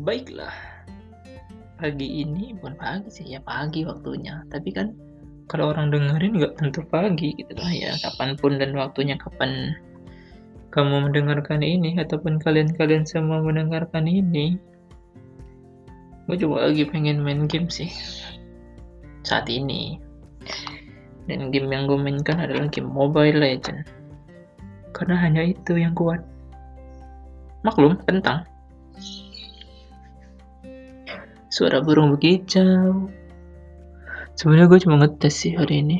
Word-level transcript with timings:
Baiklah, 0.00 0.56
pagi 1.76 2.24
ini 2.24 2.56
bukan 2.56 2.72
pagi 2.80 3.12
sih 3.12 3.36
ya 3.36 3.40
pagi 3.44 3.84
waktunya. 3.84 4.40
Tapi 4.48 4.72
kan 4.72 4.96
kalau 5.44 5.76
orang 5.76 5.92
dengerin 5.92 6.40
nggak 6.40 6.56
tentu 6.56 6.80
pagi 6.88 7.36
gitu 7.36 7.52
lah 7.52 7.68
ya. 7.68 7.92
Kapan 8.00 8.32
pun 8.40 8.56
dan 8.56 8.72
waktunya 8.72 9.20
kapan 9.20 9.76
kamu 10.72 11.04
mendengarkan 11.04 11.60
ini 11.60 12.00
ataupun 12.00 12.40
kalian-kalian 12.40 13.04
semua 13.04 13.44
mendengarkan 13.44 14.08
ini. 14.08 14.56
Gue 16.24 16.40
juga 16.40 16.72
lagi 16.72 16.88
pengen 16.88 17.20
main 17.20 17.44
game 17.44 17.68
sih 17.68 17.92
saat 19.20 19.52
ini. 19.52 20.00
Dan 21.28 21.52
game 21.52 21.68
yang 21.68 21.84
gue 21.84 22.00
mainkan 22.00 22.40
adalah 22.40 22.72
game 22.72 22.88
Mobile 22.88 23.36
Legend. 23.36 23.84
Karena 24.96 25.20
hanya 25.20 25.44
itu 25.44 25.76
yang 25.76 25.92
kuat. 25.92 26.24
Maklum, 27.68 28.00
kentang. 28.08 28.48
Suara 31.50 31.82
burung 31.82 32.14
berkicau. 32.14 33.10
Sebenarnya 34.38 34.70
gue 34.70 34.80
cuma 34.86 35.02
ngetes 35.02 35.34
sih 35.34 35.52
hari 35.58 35.82
ini. 35.82 35.98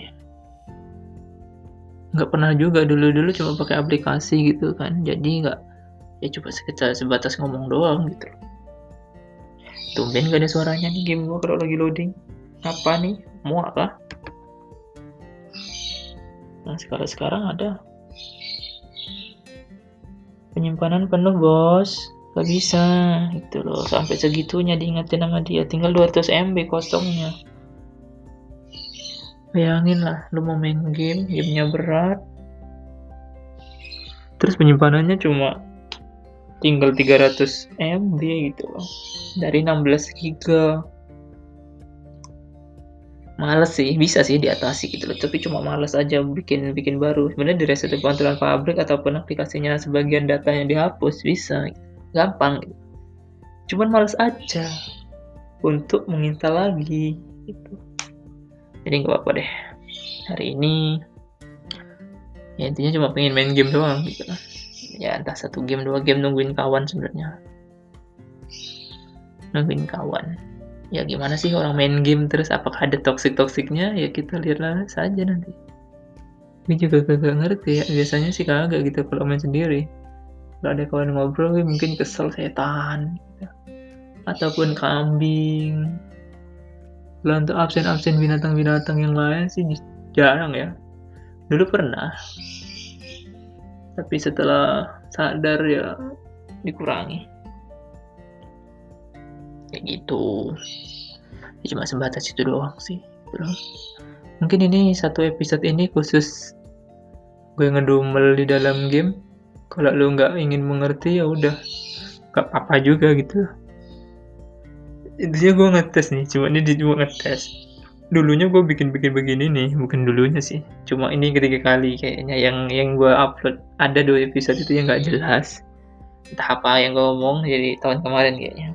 Nggak 2.15 2.31
pernah 2.31 2.55
juga 2.55 2.87
dulu-dulu 2.87 3.35
cuma 3.35 3.59
pakai 3.59 3.83
aplikasi 3.83 4.55
gitu 4.55 4.73
kan. 4.79 5.03
Jadi 5.03 5.43
nggak 5.43 5.59
ya 6.23 6.29
coba 6.39 6.49
sekitar 6.55 6.95
sebatas 6.95 7.35
ngomong 7.43 7.67
doang 7.67 8.07
gitu. 8.15 8.31
Tumben 9.99 10.31
gak 10.31 10.47
ada 10.47 10.47
suaranya 10.47 10.87
nih 10.87 11.03
game 11.03 11.27
gue 11.27 11.39
kalau 11.43 11.59
lagi 11.59 11.75
loading. 11.75 12.11
Apa 12.63 13.03
nih? 13.03 13.19
Mau 13.43 13.67
apa? 13.67 13.99
Nah 16.63 16.79
sekarang 16.79 17.11
sekarang 17.11 17.43
ada 17.51 17.83
penyimpanan 20.55 21.11
penuh 21.11 21.35
bos 21.35 21.99
gak 22.41 22.49
bisa 22.49 22.85
gitu 23.37 23.61
loh. 23.61 23.85
Sampai 23.85 24.17
segitunya 24.17 24.81
diingetin 24.81 25.21
sama 25.21 25.45
dia. 25.45 25.69
Tinggal 25.69 25.93
200 25.93 26.33
MB 26.33 26.57
kosongnya. 26.73 27.37
Bayangin 29.53 30.01
lah 30.01 30.25
lu 30.33 30.41
mau 30.41 30.57
main 30.57 30.89
game 30.97 31.29
gamenya 31.29 31.69
berat. 31.69 32.25
Terus 34.41 34.57
penyimpanannya 34.57 35.21
cuma 35.21 35.61
tinggal 36.65 36.97
300 36.97 37.77
MB 37.77 38.21
gitu 38.57 38.65
loh. 38.73 38.87
Dari 39.37 39.61
16 39.61 40.17
giga. 40.17 40.81
Males 43.37 43.73
sih 43.73 43.97
bisa 44.01 44.25
sih 44.25 44.41
diatasi 44.41 44.97
gitu 44.97 45.13
loh. 45.13 45.19
Tapi 45.21 45.45
cuma 45.45 45.61
males 45.61 45.93
aja 45.93 46.25
bikin 46.25 46.73
bikin 46.73 46.97
baru. 46.97 47.29
Sebenarnya 47.37 47.61
di 47.61 47.67
reset 47.69 47.93
pantauan 48.01 48.41
pabrik 48.41 48.81
ataupun 48.81 49.21
aplikasinya 49.21 49.77
sebagian 49.77 50.25
datanya 50.25 50.65
dihapus 50.65 51.21
bisa 51.21 51.69
gampang. 52.15 52.63
Cuman 53.71 53.89
males 53.91 54.19
aja 54.19 54.67
untuk 55.63 56.07
mengintal 56.11 56.59
lagi. 56.59 57.19
Gitu. 57.47 57.73
Jadi 58.87 58.95
nggak 59.05 59.11
apa-apa 59.11 59.31
deh. 59.41 59.51
Hari 60.31 60.55
ini 60.55 61.03
ya 62.61 62.69
intinya 62.69 62.93
cuma 62.93 63.09
pengen 63.17 63.33
main 63.33 63.51
game 63.57 63.73
doang 63.73 64.05
gitu. 64.05 64.25
Ya 65.01 65.17
entah 65.17 65.33
satu 65.33 65.65
game 65.65 65.81
dua 65.87 66.05
game 66.05 66.21
nungguin 66.21 66.53
kawan 66.53 66.85
sebenarnya. 66.85 67.41
Nungguin 69.57 69.89
kawan. 69.89 70.37
Ya 70.91 71.07
gimana 71.07 71.39
sih 71.39 71.55
orang 71.55 71.79
main 71.79 71.95
game 72.03 72.27
terus 72.27 72.51
apakah 72.51 72.91
ada 72.91 72.99
toxic 72.99 73.39
toksiknya 73.39 73.95
ya 73.95 74.11
kita 74.11 74.43
lihatlah 74.43 74.87
saja 74.91 75.23
nanti. 75.23 75.55
Ini 76.69 76.75
juga 76.87 77.03
gak 77.03 77.23
ngerti 77.23 77.83
ya. 77.83 77.85
Biasanya 77.87 78.31
sih 78.31 78.47
kagak 78.47 78.87
gitu 78.87 79.03
kalau 79.07 79.27
main 79.27 79.43
sendiri 79.43 79.87
kalau 80.61 80.77
ada 80.77 80.85
kawan 80.93 81.17
ngobrol 81.17 81.57
mungkin 81.65 81.97
kesel 81.97 82.29
setan 82.37 83.17
gitu. 83.41 83.49
ataupun 84.29 84.77
kambing. 84.77 85.97
Kalau 87.25 87.37
untuk 87.41 87.57
absen-absen 87.57 88.21
binatang-binatang 88.21 89.01
yang 89.01 89.17
lain 89.17 89.49
sih 89.49 89.65
jarang 90.13 90.53
ya. 90.53 90.77
Dulu 91.49 91.65
pernah. 91.65 92.13
Tapi 93.97 94.17
setelah 94.21 95.01
sadar 95.17 95.65
ya 95.65 95.97
dikurangi. 96.61 97.25
Kayak 99.73 99.83
gitu. 99.89 100.53
Ya, 101.65 101.73
cuma 101.73 101.89
sebatas 101.89 102.29
itu 102.29 102.45
doang 102.45 102.77
sih 102.77 103.01
bro. 103.33 103.49
Mungkin 104.45 104.61
ini 104.61 104.93
satu 104.93 105.25
episode 105.25 105.65
ini 105.65 105.89
khusus 105.89 106.53
gue 107.57 107.69
ngedumel 107.69 108.37
di 108.41 108.45
dalam 108.49 108.89
game 108.89 109.30
kalau 109.71 109.95
lu 109.95 110.19
nggak 110.19 110.35
ingin 110.35 110.67
mengerti 110.67 111.23
ya 111.23 111.31
udah. 111.31 111.55
Gak 112.35 112.51
apa-apa 112.51 112.83
juga 112.83 113.15
gitu. 113.15 113.47
Intinya 115.23 115.53
gue 115.55 115.69
ngetes 115.79 116.07
nih 116.11 116.25
cuma 116.27 116.51
ini 116.51 116.63
cuma 116.75 116.95
ngetes. 117.03 117.51
Dulunya 118.11 118.51
gue 118.51 118.63
bikin-bikin 118.67 119.15
begini 119.15 119.47
nih 119.47 119.71
bukan 119.79 120.03
dulunya 120.03 120.43
sih. 120.43 120.67
Cuma 120.87 121.15
ini 121.15 121.31
ketiga 121.31 121.63
kali 121.63 121.95
kayaknya 121.95 122.35
yang 122.35 122.67
yang 122.67 122.99
gue 122.99 123.11
upload. 123.11 123.63
Ada 123.79 124.03
dua 124.03 124.27
episode 124.27 124.59
itu 124.59 124.83
yang 124.83 124.91
nggak 124.91 125.07
jelas. 125.07 125.63
Entah 126.31 126.59
apa 126.59 126.83
yang 126.83 126.99
gue 126.99 127.07
ngomong 127.07 127.47
jadi 127.47 127.79
tahun 127.79 128.03
kemarin 128.03 128.35
kayaknya. 128.39 128.69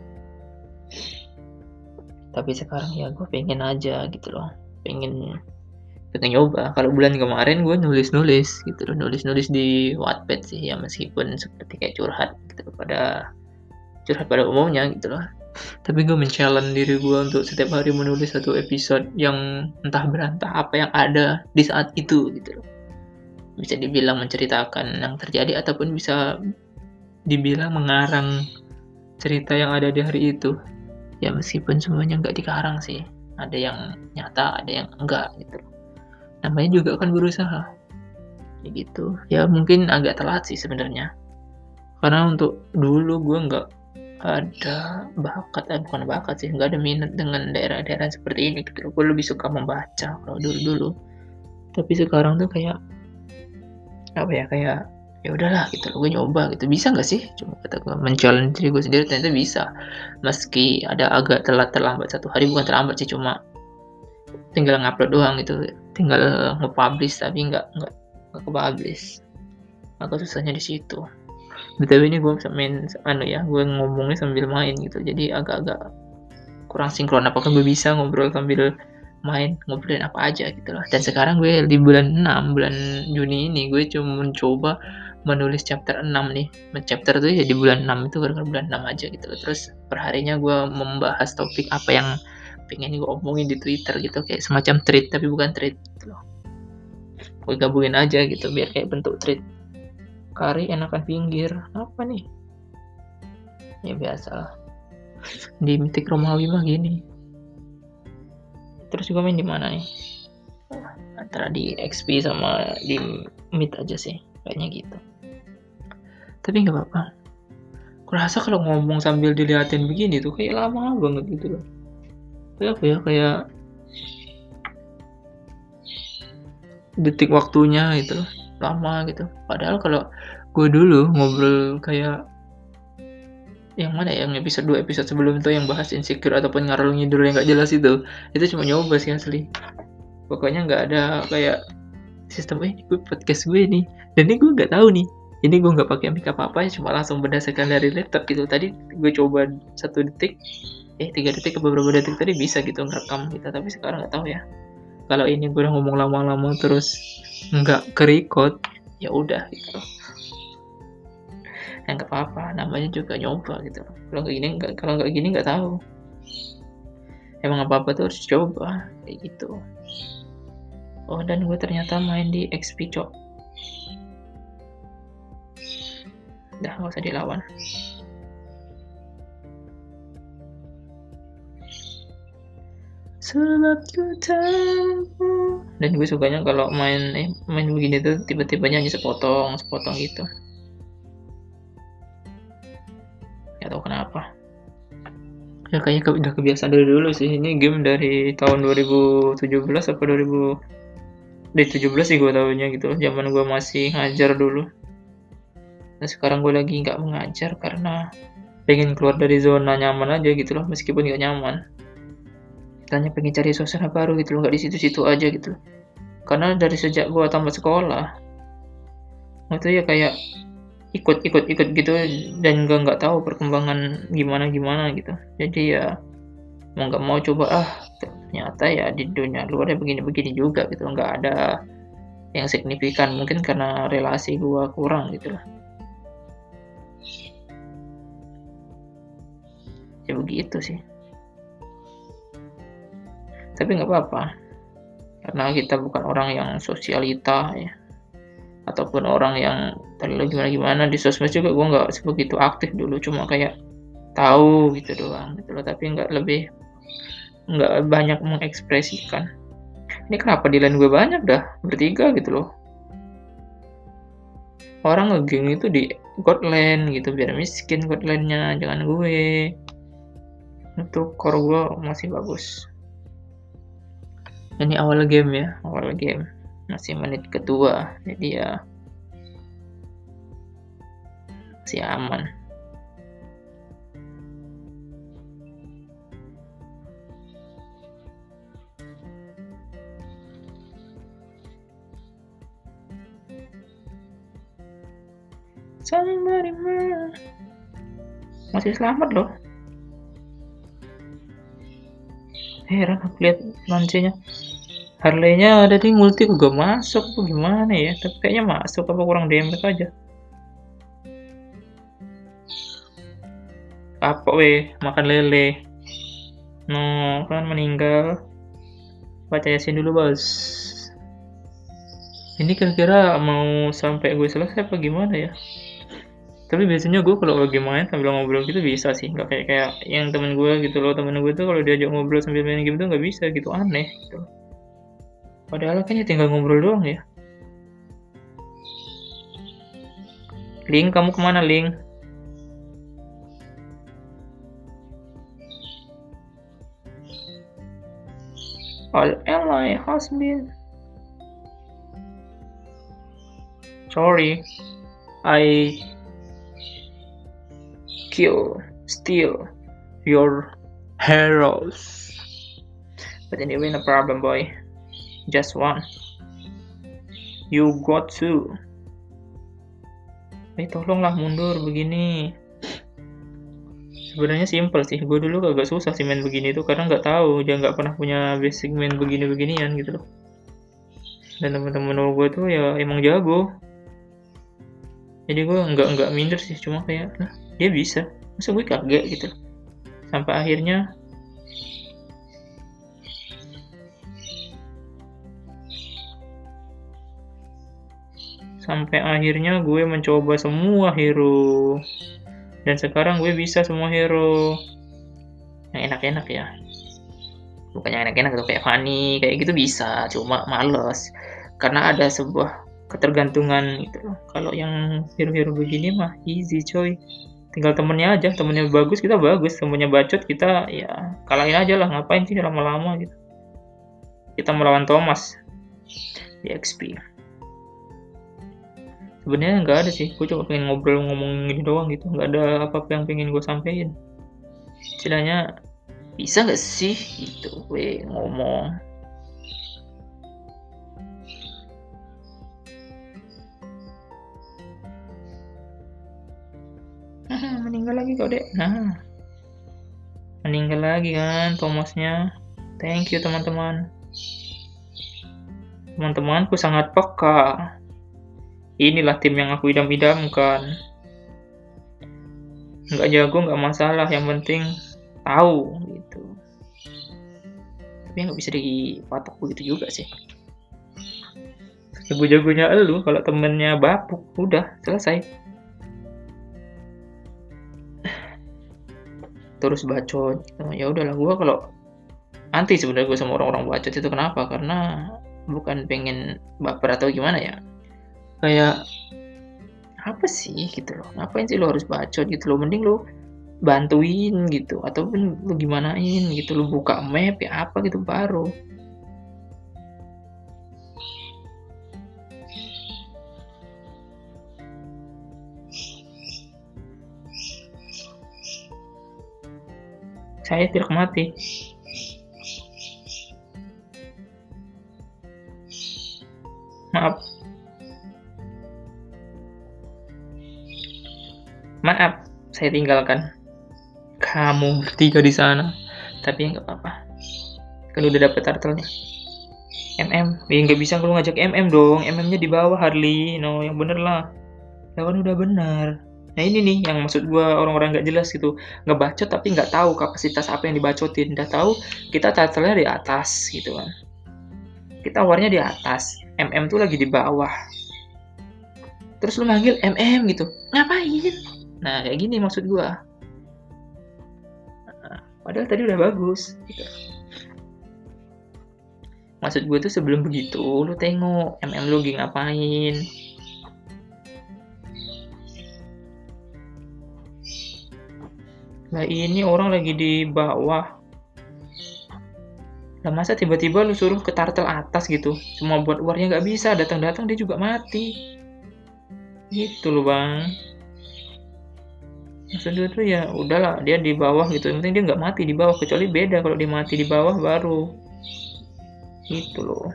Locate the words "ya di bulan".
87.32-87.88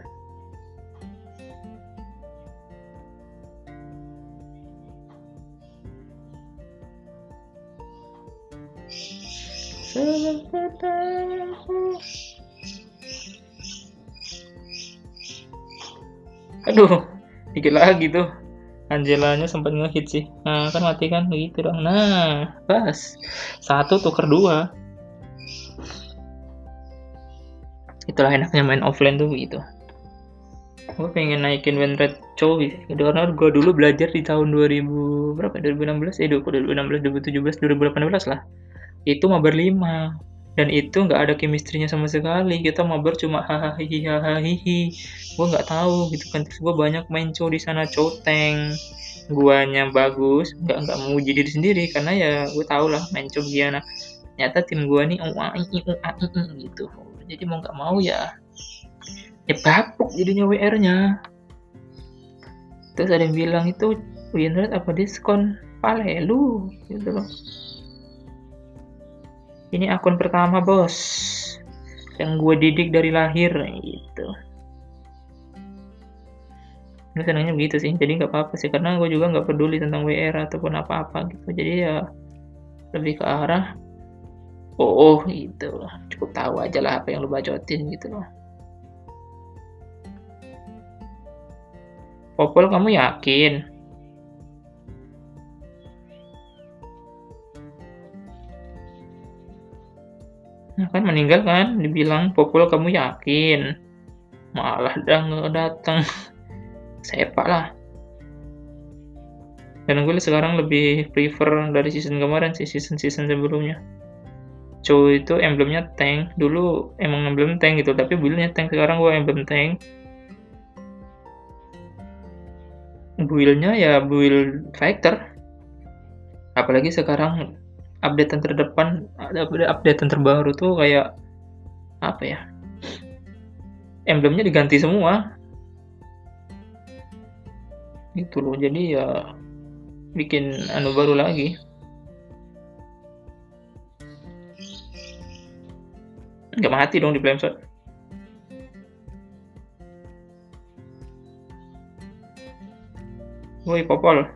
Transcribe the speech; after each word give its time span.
Aduh, 16.70 17.02
dikit 17.58 17.74
lagi 17.74 18.06
tuh. 18.06 18.30
Angelanya 18.90 19.50
sempat 19.50 19.74
ngehit 19.74 20.06
sih. 20.06 20.30
Nah, 20.46 20.70
kan 20.70 20.86
mati 20.86 21.10
kan 21.10 21.26
begitu 21.26 21.66
dong. 21.66 21.82
Nah, 21.82 22.54
pas. 22.70 23.18
Satu 23.58 23.98
tuker 23.98 24.30
dua. 24.30 24.70
Itulah 28.06 28.30
enaknya 28.30 28.62
main 28.62 28.86
offline 28.86 29.18
tuh 29.18 29.26
begitu. 29.26 29.58
Gue 30.94 31.10
pengen 31.10 31.42
naikin 31.42 31.78
win 31.78 31.94
rate 31.98 32.18
cowok 32.34 32.90
Karena 32.90 33.30
gue 33.30 33.48
dulu 33.50 33.70
belajar 33.74 34.10
di 34.10 34.22
tahun 34.22 34.54
2000 34.54 35.38
berapa? 35.38 35.54
2016 35.58 36.22
eh 36.22 36.28
2016 36.30 37.10
2017 37.10 37.58
2018 37.58 38.30
lah. 38.30 38.42
Itu 39.04 39.28
mabar 39.28 39.54
5 39.56 40.56
dan 40.58 40.66
itu 40.68 40.92
nggak 41.06 41.20
ada 41.20 41.34
chemistry-nya 41.38 41.88
sama 41.88 42.10
sekali. 42.10 42.60
Kita 42.60 42.84
mabar 42.84 43.16
cuma 43.16 43.40
hahaha 43.46 43.80
hahaha 43.80 44.40
gue 45.36 45.46
nggak 45.46 45.66
tahu 45.66 46.10
gitu 46.12 46.26
kan. 46.34 46.44
Terus 46.44 46.58
gue 46.60 46.74
banyak 46.74 47.04
main 47.08 47.30
cow 47.32 47.48
di 47.48 47.60
sana 47.62 47.86
cow 47.88 48.12
tank 48.26 48.76
guanya 49.30 49.86
bagus 49.94 50.58
nggak 50.58 50.78
nggak 50.84 50.98
memuji 51.06 51.30
diri 51.32 51.50
sendiri. 51.50 51.84
Karena 51.88 52.12
ya 52.12 52.32
gue 52.50 52.64
tau 52.66 52.90
lah 52.90 53.00
main 53.14 53.30
cow 53.30 53.40
gimana. 53.40 53.80
Ternyata 54.36 54.64
tim 54.64 54.88
gua 54.88 55.04
nih 55.04 55.20
gitu. 56.56 56.88
Jadi 57.28 57.42
mau 57.44 57.60
nggak 57.60 57.76
mau 57.76 58.00
ya 58.00 58.32
ya 59.50 59.54
bapuk 59.66 60.14
jadinya 60.14 60.46
WR 60.46 60.78
nya 60.78 61.18
terus 62.94 63.10
ada 63.10 63.26
yang 63.26 63.34
bilang 63.34 63.64
itu 63.66 63.98
win 64.30 64.54
rate 64.54 64.76
apa 64.76 64.94
diskon? 64.94 65.58
Palelu 65.80 66.68
gitu 66.92 67.08
loh 67.08 67.24
ini 69.70 69.86
akun 69.86 70.18
pertama 70.18 70.58
bos. 70.58 70.96
Yang 72.18 72.32
gue 72.42 72.54
didik 72.58 72.88
dari 72.90 73.10
lahir 73.14 73.54
gitu. 73.80 74.26
Gue 77.14 77.24
senangnya 77.24 77.54
begitu 77.54 77.78
sih. 77.78 77.94
Jadi 77.94 78.20
nggak 78.20 78.30
apa-apa 78.34 78.58
sih. 78.58 78.68
Karena 78.68 78.98
gue 78.98 79.08
juga 79.08 79.30
nggak 79.30 79.46
peduli 79.46 79.78
tentang 79.78 80.02
WR 80.02 80.34
ataupun 80.50 80.74
apa-apa 80.74 81.30
gitu. 81.30 81.54
Jadi 81.54 81.72
ya 81.86 82.04
lebih 82.90 83.22
ke 83.22 83.24
arah 83.24 83.78
oh, 84.82 84.92
oh 84.92 85.18
gitu. 85.30 85.86
Cukup 86.10 86.34
tahu 86.34 86.54
aja 86.66 86.82
lah 86.82 86.98
apa 86.98 87.14
yang 87.14 87.22
lo 87.22 87.30
bacotin 87.30 87.86
gitu 87.94 88.10
loh. 88.10 88.26
Popol 92.34 92.72
kamu 92.72 92.96
yakin 92.96 93.69
Nah, 100.80 100.88
kan 100.88 101.04
meninggal 101.04 101.44
kan 101.44 101.76
dibilang 101.76 102.32
Popul 102.32 102.64
kamu 102.64 102.96
yakin? 102.96 103.76
Malah 104.56 104.96
udah 104.96 105.20
nggak 105.28 105.52
datang. 105.52 106.00
Sepak 107.06 107.44
lah. 107.44 107.66
Dan 109.84 110.08
gue 110.08 110.16
sekarang 110.16 110.56
lebih 110.56 111.12
prefer 111.12 111.68
dari 111.68 111.92
season 111.92 112.16
kemarin 112.16 112.56
sih 112.56 112.64
season 112.64 112.96
season 112.96 113.28
sebelumnya. 113.28 113.76
Cow 114.80 115.12
itu 115.12 115.36
emblemnya 115.36 115.92
tank. 116.00 116.32
Dulu 116.40 116.96
emang 116.96 117.28
emblem 117.28 117.60
tank 117.60 117.84
gitu 117.84 117.92
tapi 117.92 118.16
buildnya 118.16 118.48
tank. 118.56 118.72
Sekarang 118.72 119.04
gue 119.04 119.12
emblem 119.12 119.44
tank. 119.44 119.84
Buildnya 123.20 123.76
ya 123.76 124.00
build 124.00 124.72
fighter. 124.80 125.28
Apalagi 126.56 126.88
sekarang 126.88 127.60
updatean 128.00 128.40
terdepan 128.40 128.88
ada 129.20 129.44
updatean 129.46 130.08
terbaru 130.08 130.56
tuh 130.56 130.80
kayak 130.80 131.12
apa 132.00 132.22
ya 132.24 132.40
emblemnya 134.08 134.46
diganti 134.46 134.80
semua. 134.80 135.36
Itu 138.18 138.42
loh 138.42 138.58
jadi 138.58 138.82
ya 138.98 139.06
bikin 140.18 140.50
anu 140.74 140.90
baru 140.96 141.14
lagi. 141.14 141.54
Nggak 146.58 146.72
mati 146.74 146.96
dong 146.98 147.14
di 147.14 147.22
Flameshot. 147.22 147.54
Woi 153.68 153.86
popol. 153.86 154.26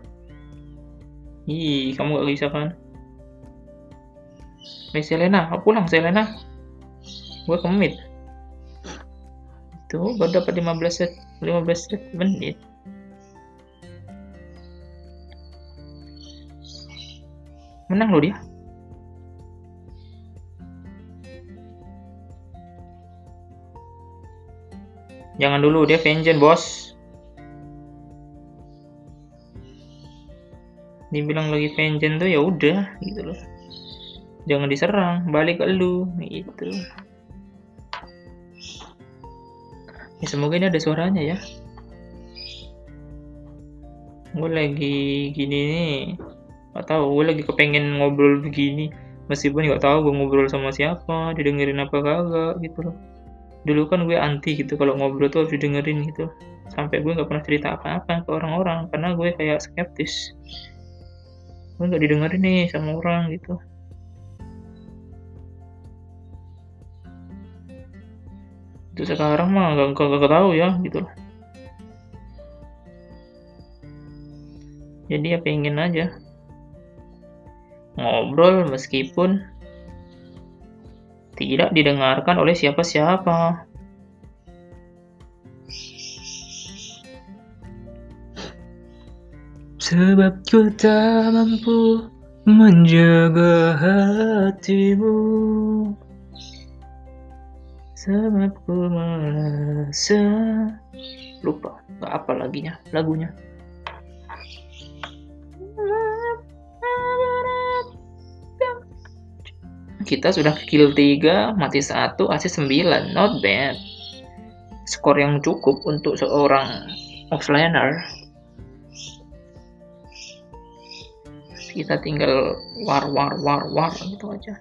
Ih 1.45 1.93
kamu 1.93 2.25
gak 2.25 2.29
bisa 2.31 2.47
kan 2.49 2.73
Nih 4.95 5.05
Selena, 5.05 5.51
pulang 5.61 5.91
Selena. 5.91 6.31
Gue 7.45 7.59
kemit. 7.61 7.99
Itu 9.85 10.17
baru 10.17 10.43
dapat 10.43 10.59
15 10.59 10.91
set, 10.91 11.13
15 11.45 11.75
set 11.77 12.03
menit. 12.17 12.57
Menang 17.93 18.11
loh 18.11 18.23
dia. 18.25 18.35
Jangan 25.39 25.61
dulu 25.61 25.85
dia 25.85 25.99
vengeance 25.99 26.41
bos. 26.41 26.63
Dibilang 31.11 31.51
lagi 31.53 31.71
vengeance 31.75 32.19
tuh 32.23 32.29
ya 32.31 32.41
udah 32.41 32.79
gitu 33.03 33.21
loh. 33.31 33.39
Jangan 34.45 34.69
diserang, 34.69 35.17
balik 35.33 35.61
ke 35.61 35.67
lu 35.69 36.09
gitu. 36.21 36.69
Ya 40.21 40.27
semoga 40.29 40.61
ini 40.61 40.69
ada 40.69 40.81
suaranya 40.81 41.21
ya. 41.21 41.37
Gue 44.35 44.51
lagi 44.51 45.31
gini 45.33 45.59
nih, 45.71 45.97
gak 46.75 46.91
tahu. 46.91 47.23
Gue 47.23 47.25
lagi 47.33 47.43
kepengen 47.47 48.03
ngobrol 48.03 48.43
begini, 48.43 48.91
meskipun 49.31 49.71
gak 49.71 49.85
tahu 49.85 50.11
gue 50.11 50.13
ngobrol 50.13 50.51
sama 50.51 50.75
siapa, 50.75 51.33
didengerin 51.39 51.81
apa 51.81 51.97
kagak 52.03 52.61
gitu 52.61 52.91
loh 52.91 52.97
dulu 53.65 53.89
kan 53.89 54.05
gue 54.05 54.17
anti 54.17 54.61
gitu 54.61 54.77
kalau 54.77 54.93
ngobrol 54.95 55.33
tuh 55.33 55.45
harus 55.45 55.53
didengerin 55.57 56.05
gitu 56.05 56.29
sampai 56.73 57.01
gue 57.01 57.17
nggak 57.17 57.29
pernah 57.29 57.45
cerita 57.45 57.69
apa-apa 57.77 58.25
ke 58.25 58.31
orang-orang 58.31 58.89
karena 58.93 59.17
gue 59.17 59.29
kayak 59.41 59.59
skeptis 59.65 60.37
gue 61.81 61.85
nggak 61.89 62.03
didengerin 62.05 62.43
nih 62.45 62.61
sama 62.69 63.01
orang 63.01 63.33
gitu 63.33 63.57
itu 68.95 69.03
sekarang 69.03 69.51
mah 69.51 69.75
nggak 69.75 69.99
nggak 69.99 70.31
tahu 70.31 70.49
ya 70.55 70.79
gitu 70.87 71.03
jadi 75.11 75.27
ya 75.35 75.39
pengen 75.43 75.83
aja 75.83 76.15
ngobrol 77.99 78.71
meskipun 78.71 79.55
tidak 81.35 81.75
didengarkan 81.75 82.39
oleh 82.39 82.55
siapa-siapa. 82.55 83.67
Sebab 89.85 90.35
ku 90.49 90.73
tak 90.81 91.29
mampu 91.35 92.09
menjaga 92.49 93.77
hatimu 93.77 95.19
Sebab 98.05 98.53
ku 98.69 98.93
merasa 98.93 100.21
Lupa, 101.41 101.81
gak 102.05 102.13
apa 102.13 102.33
laginya, 102.37 102.77
lagunya 102.93 103.33
kita 110.05 110.31
sudah 110.31 110.55
kill 110.69 110.93
3, 110.93 111.57
mati 111.57 111.81
1, 111.81 112.21
assist 112.31 112.61
9. 112.61 113.17
Not 113.17 113.41
bad. 113.41 113.75
Skor 114.85 115.17
yang 115.17 115.41
cukup 115.41 115.81
untuk 115.89 116.21
seorang 116.21 116.93
offlaner. 117.33 118.05
Kita 121.75 121.99
tinggal 122.05 122.55
war 122.87 123.11
war 123.11 123.35
war 123.43 123.67
war 123.73 123.91
gitu 123.99 124.31
aja. 124.31 124.55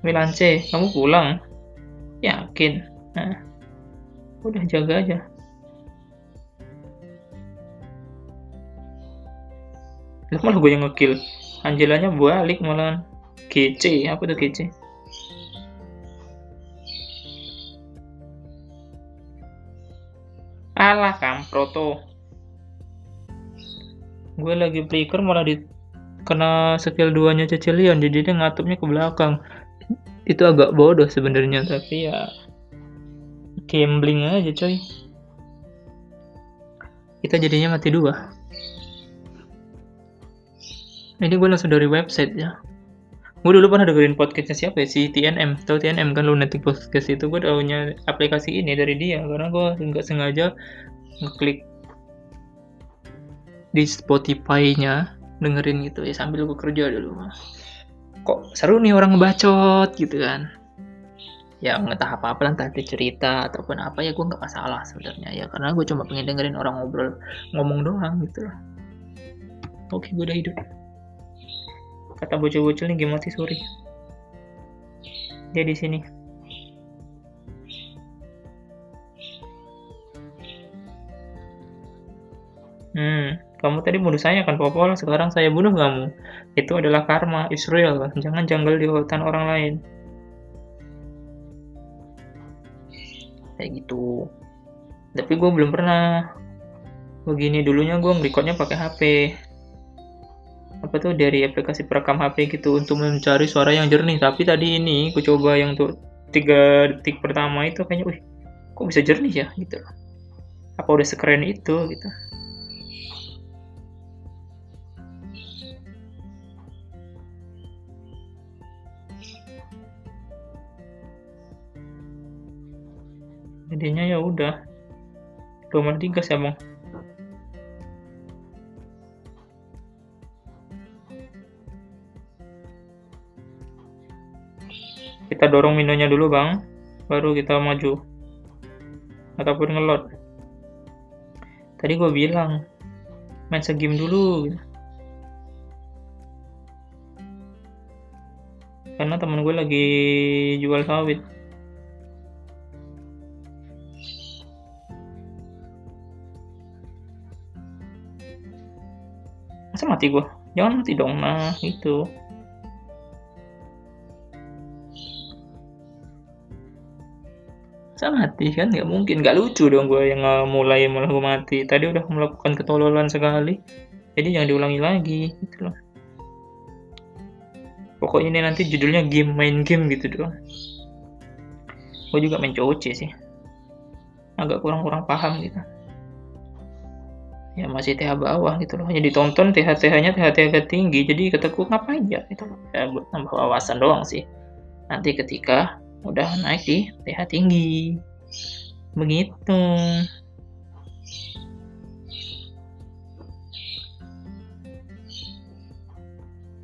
Milance, 0.00 0.64
kamu 0.72 0.92
pulang? 0.96 1.40
Yakin? 2.24 2.84
Nah, 3.12 3.36
udah 4.40 4.62
jaga 4.64 4.94
aja. 5.04 5.18
Lah 10.30 10.40
malah 10.46 10.58
gue 10.62 10.70
yang 10.70 10.86
ngekill. 10.86 11.18
Angelanya 11.66 12.08
balik 12.14 12.62
malah 12.62 13.02
kece. 13.50 14.06
Apa 14.06 14.24
tuh 14.30 14.38
kece? 14.38 14.70
Alah 20.80 21.18
kamproto. 21.20 22.00
Gue 24.40 24.54
lagi 24.56 24.80
flicker 24.88 25.20
malah 25.20 25.44
di 25.44 25.60
kena 26.24 26.80
skill 26.80 27.12
duanya 27.12 27.44
Cecilion 27.44 28.00
jadi 28.00 28.24
dia 28.24 28.32
ngatupnya 28.32 28.80
ke 28.80 28.86
belakang. 28.88 29.42
Itu 30.30 30.46
agak 30.46 30.78
bodoh 30.78 31.10
sebenarnya 31.10 31.66
tapi 31.66 32.06
ya 32.06 32.30
gambling 33.66 34.22
aja 34.30 34.54
coy. 34.54 34.78
Kita 37.26 37.36
jadinya 37.36 37.74
mati 37.74 37.90
dua. 37.90 38.30
Ini 41.20 41.34
gue 41.36 41.48
langsung 41.50 41.68
dari 41.68 41.84
website 41.84 42.32
ya. 42.38 42.56
Gue 43.42 43.52
dulu 43.56 43.72
pernah 43.72 43.88
dengerin 43.88 44.16
podcastnya 44.16 44.56
siapa 44.56 44.84
ya? 44.84 44.88
Si 44.88 45.10
TNM 45.12 45.66
tau 45.68 45.76
TNM 45.76 46.16
kan 46.16 46.24
lunatic 46.24 46.64
podcast 46.64 47.12
itu. 47.12 47.28
Gue 47.28 47.42
tahunya 47.42 47.98
aplikasi 48.08 48.56
ini 48.62 48.72
dari 48.78 48.96
dia 48.96 49.20
karena 49.20 49.52
gue 49.52 49.66
nggak 49.76 50.06
sengaja 50.06 50.56
ngeklik 51.20 51.66
di 53.76 53.84
Spotify-nya 53.84 55.14
dengerin 55.40 55.86
gitu 55.88 56.04
ya 56.04 56.12
sambil 56.12 56.44
gue 56.44 56.58
kerja 56.58 56.92
dulu 56.92 57.16
kok 58.26 58.52
seru 58.56 58.78
nih 58.80 58.92
orang 58.96 59.16
ngebacot 59.16 59.96
gitu 59.96 60.20
kan. 60.20 60.50
Ya 61.60 61.76
entah 61.76 62.16
apa 62.16 62.32
apa 62.32 62.48
entah 62.48 62.72
itu 62.72 62.96
cerita 62.96 63.52
ataupun 63.52 63.76
apa 63.80 64.00
ya 64.00 64.16
gue 64.16 64.24
nggak 64.24 64.40
masalah 64.40 64.80
sebenarnya 64.88 65.28
ya. 65.32 65.44
Karena 65.52 65.76
gue 65.76 65.84
cuma 65.84 66.08
pengen 66.08 66.28
dengerin 66.32 66.56
orang 66.56 66.80
ngobrol 66.80 67.20
ngomong 67.52 67.84
doang 67.84 68.24
gitu 68.24 68.48
loh 68.48 68.56
oke 69.92 70.08
gue 70.14 70.24
udah 70.24 70.36
hidup. 70.38 70.56
Kata 72.20 72.36
bocil-bocil 72.36 72.92
nih 72.92 72.96
game 73.00 73.12
mati 73.16 73.30
suri 73.32 73.58
dia 75.50 75.66
di 75.66 75.74
sini. 75.74 75.98
Hmm 82.94 83.49
kamu 83.60 83.84
tadi 83.84 84.00
bunuh 84.00 84.16
saya 84.16 84.40
kan 84.48 84.56
Popol. 84.56 84.96
Sekarang 84.96 85.28
saya 85.28 85.52
bunuh 85.52 85.76
kamu. 85.76 86.08
Itu 86.56 86.80
adalah 86.80 87.04
karma 87.04 87.44
Israel. 87.52 88.08
Jangan 88.16 88.48
janggal 88.48 88.80
di 88.80 88.88
hutan 88.88 89.20
orang 89.20 89.44
lain. 89.52 89.72
Kayak 93.60 93.84
gitu. 93.84 94.24
Tapi 95.12 95.32
gue 95.36 95.50
belum 95.52 95.70
pernah. 95.70 96.32
Begini 97.28 97.60
dulunya 97.60 98.00
gue 98.00 98.08
ngerekodnya 98.16 98.56
pakai 98.56 98.76
HP 98.80 99.00
apa 100.80 100.96
tuh 100.96 101.12
dari 101.12 101.44
aplikasi 101.44 101.84
perekam 101.84 102.16
HP 102.16 102.56
gitu 102.56 102.80
untuk 102.80 102.96
mencari 102.96 103.44
suara 103.44 103.76
yang 103.76 103.92
jernih. 103.92 104.16
Tapi 104.16 104.48
tadi 104.48 104.80
ini 104.80 105.12
aku 105.12 105.20
coba 105.20 105.60
yang 105.60 105.76
untuk 105.76 106.00
tiga 106.32 106.88
detik 106.88 107.20
pertama 107.20 107.68
itu 107.68 107.84
kayaknya 107.84 108.08
wih 108.08 108.18
kok 108.72 108.88
bisa 108.88 109.04
jernih 109.04 109.44
ya? 109.44 109.46
Gitu. 109.52 109.76
Apa 110.80 110.88
udah 110.88 111.04
sekeren 111.04 111.44
itu 111.44 111.76
gitu 111.92 112.08
jadinya 123.80 124.04
ya 124.04 124.20
udah. 124.20 124.60
2 125.72 125.96
tiga 125.96 126.20
sih 126.20 126.36
bang 126.36 126.52
kita 135.32 135.48
dorong 135.48 135.80
minonya 135.80 136.04
dulu 136.04 136.28
bang. 136.28 136.60
Baru 137.08 137.32
kita 137.32 137.56
maju. 137.56 138.04
Ataupun 139.40 139.72
ngelot. 139.72 140.12
Tadi 141.80 141.96
gue 141.96 142.10
bilang 142.12 142.68
main 143.48 143.64
segame 143.64 143.96
dulu 143.96 144.52
karena 148.94 149.16
temen 149.16 149.42
gue 149.42 149.54
lagi 149.56 149.86
jual 150.60 150.84
sawit 150.86 151.24
mati 159.90 160.06
gue 160.14 160.22
jangan 160.54 160.78
mati 160.78 160.92
dong 160.94 161.18
nah 161.18 161.50
itu 161.60 162.06
masa 168.00 168.16
mati 168.16 168.48
kan 168.56 168.72
nggak 168.72 168.88
mungkin. 168.88 169.20
Nggak 169.20 169.36
lucu 169.36 169.68
dong 169.68 169.92
gue 169.92 170.08
yang 170.08 170.24
mulai 170.48 170.88
malah 170.88 171.12
gue 171.12 171.20
mati. 171.20 171.58
Tadi 171.68 171.92
udah 171.92 172.00
melakukan 172.08 172.56
ketololan 172.56 173.12
sekali. 173.12 173.60
Jadi 174.16 174.28
jangan 174.32 174.48
diulangi 174.48 174.80
lagi 174.80 175.22
gitu 175.36 175.68
loh. 175.68 175.76
Pokoknya 178.00 178.32
ini 178.32 178.40
nanti 178.40 178.64
judulnya 178.64 179.04
game 179.04 179.36
main 179.36 179.60
game 179.68 179.92
gitu 179.92 180.08
doang. 180.08 180.32
Gue 182.08 182.24
juga 182.24 182.40
main 182.40 182.56
coce 182.56 182.96
sih. 182.96 183.12
Agak 184.40 184.64
kurang-kurang 184.64 185.04
paham 185.04 185.44
gitu 185.44 185.60
ya 187.58 187.66
masih 187.66 187.98
TH 187.98 188.14
bawah 188.18 188.58
gitu 188.62 188.78
loh. 188.78 188.86
Hanya 188.86 189.02
ditonton 189.02 189.50
TH 189.50 189.78
TH 189.78 189.94
nya 190.02 190.10
TH 190.14 190.26
TH 190.34 190.54
tinggi. 190.70 191.02
Jadi 191.02 191.34
ketekuk 191.34 191.66
apa 191.70 191.98
aja 191.98 192.22
itu 192.30 192.44
ya 192.70 192.86
buat 192.90 193.06
nambah 193.10 193.32
wawasan 193.34 193.82
doang 193.82 194.06
sih. 194.06 194.22
Nanti 194.86 195.14
ketika 195.14 195.78
udah 196.06 196.28
naik 196.42 196.62
di 196.64 196.90
TH 197.06 197.18
tinggi. 197.26 197.98
Begitu. 198.94 199.60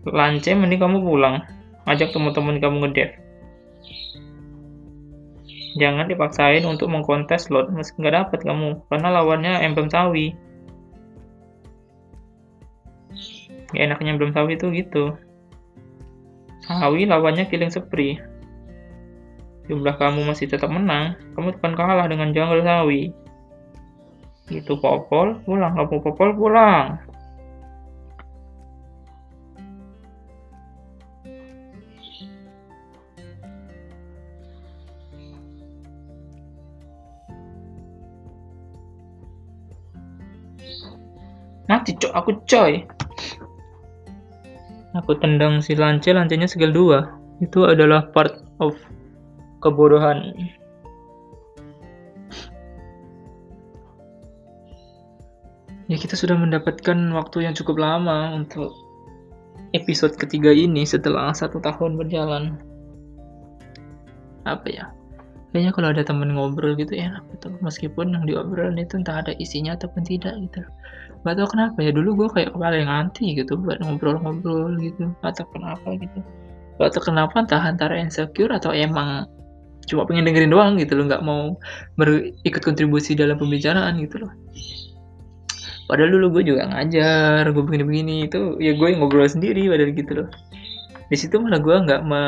Lance 0.06 0.50
mending 0.54 0.78
kamu 0.78 1.02
pulang. 1.02 1.42
Ajak 1.86 2.14
teman-teman 2.14 2.62
kamu 2.62 2.76
ngedev. 2.86 3.10
Jangan 5.76 6.08
dipaksain 6.08 6.64
untuk 6.64 6.88
mengkontes 6.88 7.46
slot 7.46 7.68
meski 7.74 8.00
nggak 8.00 8.14
dapat 8.14 8.40
kamu. 8.46 8.80
Karena 8.88 9.08
lawannya 9.12 9.60
emblem 9.60 9.90
sawi 9.92 10.45
ya 13.74 13.88
enaknya 13.90 14.14
belum 14.14 14.30
sawi 14.36 14.54
itu 14.54 14.70
gitu. 14.70 15.16
Sawi 16.66 17.06
lawannya 17.06 17.46
killing 17.50 17.70
spree. 17.72 18.18
Jumlah 19.66 19.98
kamu 19.98 20.22
masih 20.22 20.46
tetap 20.46 20.70
menang 20.70 21.18
kamu 21.34 21.58
akan 21.58 21.72
kalah 21.74 22.06
dengan 22.06 22.30
jungle 22.30 22.62
sawi. 22.62 23.10
Itu 24.46 24.78
popol 24.78 25.42
pulang. 25.42 25.74
Kamu 25.74 25.98
popol 26.02 26.30
pulang. 26.38 27.02
Mati 41.66 41.98
cok 41.98 42.14
aku 42.14 42.30
coy 42.46 42.86
aku 44.96 45.20
tendang 45.20 45.60
si 45.60 45.76
lance 45.76 46.08
lancenya 46.08 46.48
skill 46.48 46.72
2 46.72 47.44
itu 47.44 47.68
adalah 47.68 48.08
part 48.16 48.40
of 48.64 48.72
kebodohan. 49.60 50.32
Ya 55.86 55.94
kita 55.94 56.18
sudah 56.18 56.34
mendapatkan 56.34 56.98
waktu 57.14 57.46
yang 57.46 57.54
cukup 57.54 57.78
lama 57.78 58.34
untuk 58.34 58.74
episode 59.70 60.18
ketiga 60.18 60.50
ini 60.50 60.82
setelah 60.82 61.30
satu 61.30 61.62
tahun 61.62 61.94
berjalan. 61.94 62.58
Apa 64.42 64.66
ya? 64.66 64.90
Kayaknya 65.54 65.72
kalau 65.72 65.88
ada 65.94 66.02
temen 66.02 66.34
ngobrol 66.34 66.74
gitu 66.74 66.92
enak 66.98 67.22
gitu 67.32 67.54
meskipun 67.62 68.12
yang 68.12 68.26
diobrolin 68.26 68.82
itu 68.82 68.98
entah 68.98 69.22
ada 69.24 69.32
isinya 69.38 69.78
ataupun 69.78 70.02
tidak 70.04 70.34
gitu 70.50 70.66
gak 71.24 71.34
tau 71.38 71.48
kenapa 71.48 71.78
ya 71.80 71.90
dulu 71.94 72.24
gue 72.24 72.28
kayak 72.34 72.50
kepala 72.52 72.74
yang 72.76 72.90
anti 72.90 73.32
gitu 73.38 73.56
buat 73.56 73.78
ngobrol-ngobrol 73.80 74.76
gitu. 74.82 75.12
Atau 75.22 75.46
kenapa 75.54 75.96
gitu. 75.96 76.18
Gak 76.76 76.90
tau 76.92 77.02
kenapa 77.02 77.34
entah 77.40 77.62
antara 77.62 77.96
insecure 77.96 78.52
atau 78.52 78.74
emang 78.74 79.24
cuma 79.86 80.02
pengen 80.02 80.26
dengerin 80.26 80.50
doang 80.50 80.74
gitu 80.82 80.98
loh 80.98 81.06
nggak 81.06 81.22
mau 81.22 81.54
berikut 81.94 82.58
kontribusi 82.58 83.14
dalam 83.14 83.38
pembicaraan 83.38 84.02
gitu 84.02 84.26
loh. 84.26 84.32
Padahal 85.86 86.10
dulu 86.18 86.38
gue 86.38 86.50
juga 86.50 86.66
ngajar 86.66 87.46
gue 87.54 87.62
begini-begini 87.62 88.26
itu 88.26 88.58
ya 88.58 88.74
gue 88.74 88.86
yang 88.90 88.98
ngobrol 88.98 89.30
sendiri 89.30 89.70
padahal 89.70 89.94
gitu 89.94 90.12
loh. 90.22 90.28
Di 91.06 91.16
situ 91.16 91.38
malah 91.38 91.62
gue 91.62 91.76
nggak 91.86 92.02
me 92.02 92.22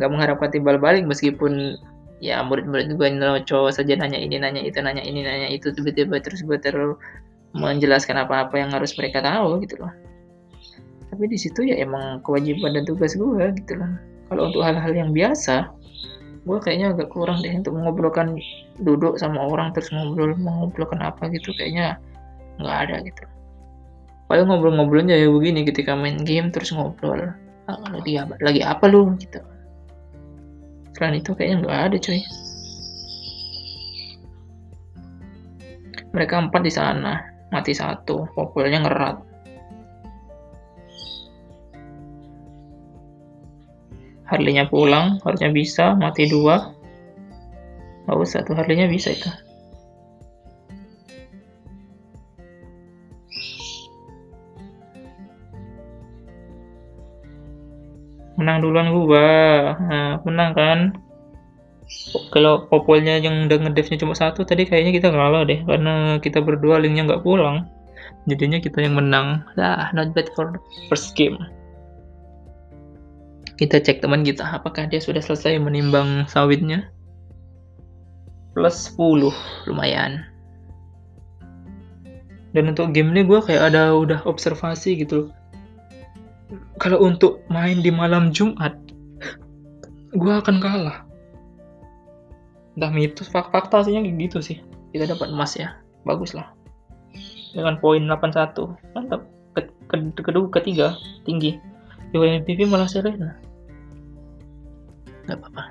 nggak 0.00 0.10
mengharapkan 0.10 0.50
timbal 0.50 0.80
balik 0.80 1.04
meskipun 1.04 1.76
ya 2.22 2.42
murid-murid 2.46 2.94
gue 2.94 3.08
cowok 3.46 3.72
saja 3.74 3.98
nanya 3.98 4.18
ini 4.18 4.38
nanya 4.38 4.62
itu 4.62 4.78
nanya 4.78 5.02
ini 5.02 5.26
nanya 5.26 5.48
itu 5.50 5.74
tiba-tiba 5.74 6.22
terus 6.22 6.42
gue 6.46 6.56
terus 6.58 6.98
menjelaskan 7.54 8.26
apa-apa 8.26 8.58
yang 8.58 8.70
harus 8.74 8.94
mereka 8.98 9.22
tahu 9.22 9.62
gitu 9.62 9.78
loh. 9.78 9.92
Tapi 11.14 11.30
di 11.30 11.38
situ 11.38 11.62
ya 11.62 11.78
emang 11.78 12.18
kewajiban 12.26 12.74
dan 12.74 12.82
tugas 12.82 13.14
gue 13.14 13.44
gitu 13.62 13.78
loh. 13.78 13.94
Kalau 14.30 14.50
untuk 14.50 14.62
hal-hal 14.66 14.92
yang 14.94 15.10
biasa 15.14 15.70
gue 16.44 16.58
kayaknya 16.60 16.92
agak 16.92 17.08
kurang 17.08 17.40
deh 17.40 17.52
untuk 17.56 17.72
mengobrolkan 17.72 18.36
duduk 18.84 19.16
sama 19.16 19.40
orang 19.40 19.72
terus 19.72 19.88
ngobrol 19.88 20.36
mengobrolkan 20.36 21.00
apa 21.00 21.32
gitu 21.32 21.56
kayaknya 21.56 21.96
nggak 22.60 22.76
ada 22.84 22.96
gitu 23.00 23.24
paling 24.28 24.48
ngobrol-ngobrolnya 24.48 25.16
ya 25.16 25.28
begini 25.32 25.64
ketika 25.64 25.96
main 25.96 26.20
game 26.20 26.52
terus 26.52 26.72
ngobrol. 26.72 27.32
Ah, 27.64 27.80
lagi 27.88 28.20
apa 28.20 28.36
lagi 28.44 28.60
apa 28.60 28.84
lu 28.92 29.16
gitu 29.16 29.40
selain 30.94 31.18
itu 31.18 31.34
kayaknya 31.34 31.66
nggak 31.66 31.80
ada 31.90 31.96
cuy 31.98 32.22
mereka 36.14 36.38
empat 36.38 36.62
di 36.62 36.72
sana 36.72 37.34
mati 37.54 37.70
satu 37.70 38.26
populnya 38.34 38.82
ngerat. 38.82 39.16
Harley-nya 44.26 44.66
pulang 44.66 45.22
harusnya 45.22 45.54
bisa 45.54 45.94
mati 45.94 46.26
dua. 46.26 46.74
Usah 48.10 48.42
tuh 48.42 48.58
Harley-nya 48.58 48.90
bisa 48.90 49.14
itu 49.14 49.30
menang 58.44 58.60
duluan 58.60 58.92
gua. 58.92 59.32
Nah, 59.80 60.20
menang 60.28 60.52
kan. 60.52 60.78
Kalau 62.28 62.68
popolnya 62.68 63.16
yang 63.16 63.48
udah 63.48 63.56
ngedevnya 63.64 63.96
cuma 63.96 64.12
satu 64.12 64.44
tadi 64.44 64.68
kayaknya 64.68 65.00
kita 65.00 65.08
kalah 65.08 65.48
deh 65.48 65.64
karena 65.64 66.20
kita 66.20 66.44
berdua 66.44 66.76
linknya 66.76 67.08
nggak 67.08 67.24
pulang. 67.24 67.64
Jadinya 68.28 68.60
kita 68.60 68.84
yang 68.84 69.00
menang. 69.00 69.40
Lah 69.56 69.88
not 69.96 70.12
bad 70.12 70.28
for 70.36 70.60
first 70.92 71.16
game. 71.16 71.40
Kita 73.56 73.80
cek 73.80 74.04
teman 74.04 74.28
kita 74.28 74.44
apakah 74.44 74.84
dia 74.84 75.00
sudah 75.00 75.24
selesai 75.24 75.56
menimbang 75.56 76.28
sawitnya? 76.28 76.84
Plus 78.52 78.92
10 78.92 79.32
lumayan. 79.72 80.28
Dan 82.52 82.70
untuk 82.70 82.92
game 82.92 83.10
ini 83.10 83.26
gue 83.26 83.40
kayak 83.40 83.74
ada 83.74 83.94
udah 83.96 84.22
observasi 84.28 85.00
gitu 85.00 85.32
kalau 86.78 87.02
untuk 87.04 87.44
main 87.48 87.80
di 87.80 87.90
malam 87.92 88.34
Jumat 88.34 88.74
gue 90.14 90.32
akan 90.32 90.56
kalah. 90.62 91.06
Entah 92.74 92.90
mitos 92.90 93.30
fakta 93.30 93.82
aslinya 93.82 94.02
gitu 94.02 94.42
sih. 94.42 94.58
Kita 94.90 95.10
dapat 95.10 95.30
emas 95.30 95.54
ya 95.58 95.78
bagus 96.06 96.34
lah. 96.34 96.50
Dengan 97.54 97.78
poin 97.78 98.02
81 98.02 98.94
mantap. 98.94 99.22
Ke, 99.54 99.70
ke, 99.86 99.96
kedua 100.22 100.50
ketiga 100.50 100.98
tinggi. 101.22 101.58
Di 102.10 102.16
WMPV 102.18 102.66
malah 102.66 102.90
Serena. 102.90 103.38
Nggak 105.26 105.38
apa-apa. 105.38 105.62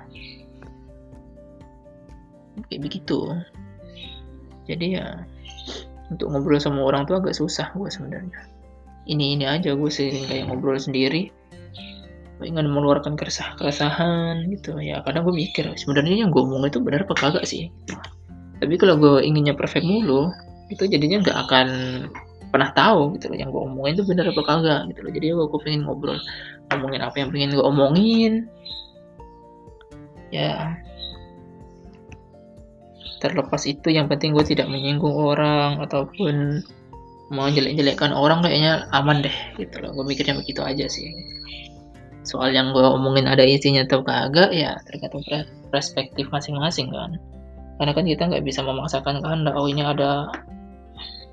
Kayak 2.68 2.80
begitu. 2.88 3.32
Jadi 4.64 4.96
ya 4.96 5.28
untuk 6.08 6.32
ngobrol 6.32 6.60
sama 6.60 6.84
orang 6.84 7.08
tuh 7.08 7.16
agak 7.16 7.36
susah 7.36 7.72
gue 7.72 7.88
sebenarnya 7.88 8.44
ini 9.04 9.36
ini 9.36 9.44
aja 9.44 9.76
gue 9.76 9.90
sering 9.92 10.24
kayak 10.28 10.48
ngobrol 10.48 10.80
sendiri. 10.80 11.28
Ingin 12.44 12.68
mengeluarkan 12.68 13.16
keresah 13.16 13.56
keresahan 13.56 14.44
gitu. 14.52 14.76
Ya 14.80 15.00
kadang 15.04 15.24
gue 15.24 15.34
mikir 15.36 15.70
sebenarnya 15.80 16.26
yang 16.26 16.30
gue 16.32 16.42
omong 16.44 16.68
itu 16.68 16.80
benar 16.80 17.08
apa 17.08 17.14
kagak 17.16 17.44
sih? 17.48 17.72
Tapi 18.60 18.74
kalau 18.76 19.00
gue 19.00 19.24
inginnya 19.24 19.56
perfect 19.56 19.84
mulu 19.84 20.28
itu 20.72 20.88
jadinya 20.88 21.20
nggak 21.20 21.38
akan 21.48 21.68
pernah 22.48 22.70
tahu 22.70 23.18
gitu 23.18 23.34
loh 23.34 23.38
yang 23.38 23.50
gue 23.50 23.62
omongin 23.66 23.92
itu 23.98 24.04
benar 24.06 24.30
apa 24.30 24.42
kagak 24.44 24.80
gitu 24.92 25.00
loh. 25.04 25.12
Jadi 25.12 25.26
gue, 25.32 25.46
gue 25.48 25.60
pengen 25.64 25.80
ngobrol 25.88 26.18
ngomongin 26.72 27.00
apa 27.04 27.16
yang 27.20 27.28
pengen 27.32 27.50
gue 27.56 27.64
omongin. 27.64 28.32
Ya. 30.32 30.78
Terlepas 33.24 33.64
itu 33.64 33.88
yang 33.88 34.04
penting 34.04 34.36
gue 34.36 34.44
tidak 34.44 34.68
menyinggung 34.68 35.16
orang 35.16 35.80
ataupun 35.80 36.60
mau 37.32 37.48
jelek-jelekkan 37.48 38.12
orang 38.12 38.44
kayaknya 38.44 38.84
aman 38.92 39.24
deh 39.24 39.36
gitu 39.56 39.80
loh. 39.80 39.96
Gue 39.96 40.04
mikirnya 40.12 40.36
begitu 40.36 40.60
aja 40.60 40.84
sih. 40.88 41.08
Soal 42.24 42.52
yang 42.56 42.72
gue 42.72 42.84
omongin 42.84 43.28
ada 43.28 43.44
isinya 43.44 43.84
atau 43.84 44.00
kagak 44.00 44.52
ya 44.52 44.76
tergantung 44.88 45.24
perspektif 45.68 46.28
masing-masing 46.32 46.92
kan. 46.92 47.16
Karena 47.80 47.92
kan 47.92 48.04
kita 48.04 48.22
nggak 48.28 48.44
bisa 48.44 48.60
memaksakan 48.64 49.20
kehendak 49.24 49.56
oh 49.56 49.68
ini 49.68 49.84
ada 49.84 50.28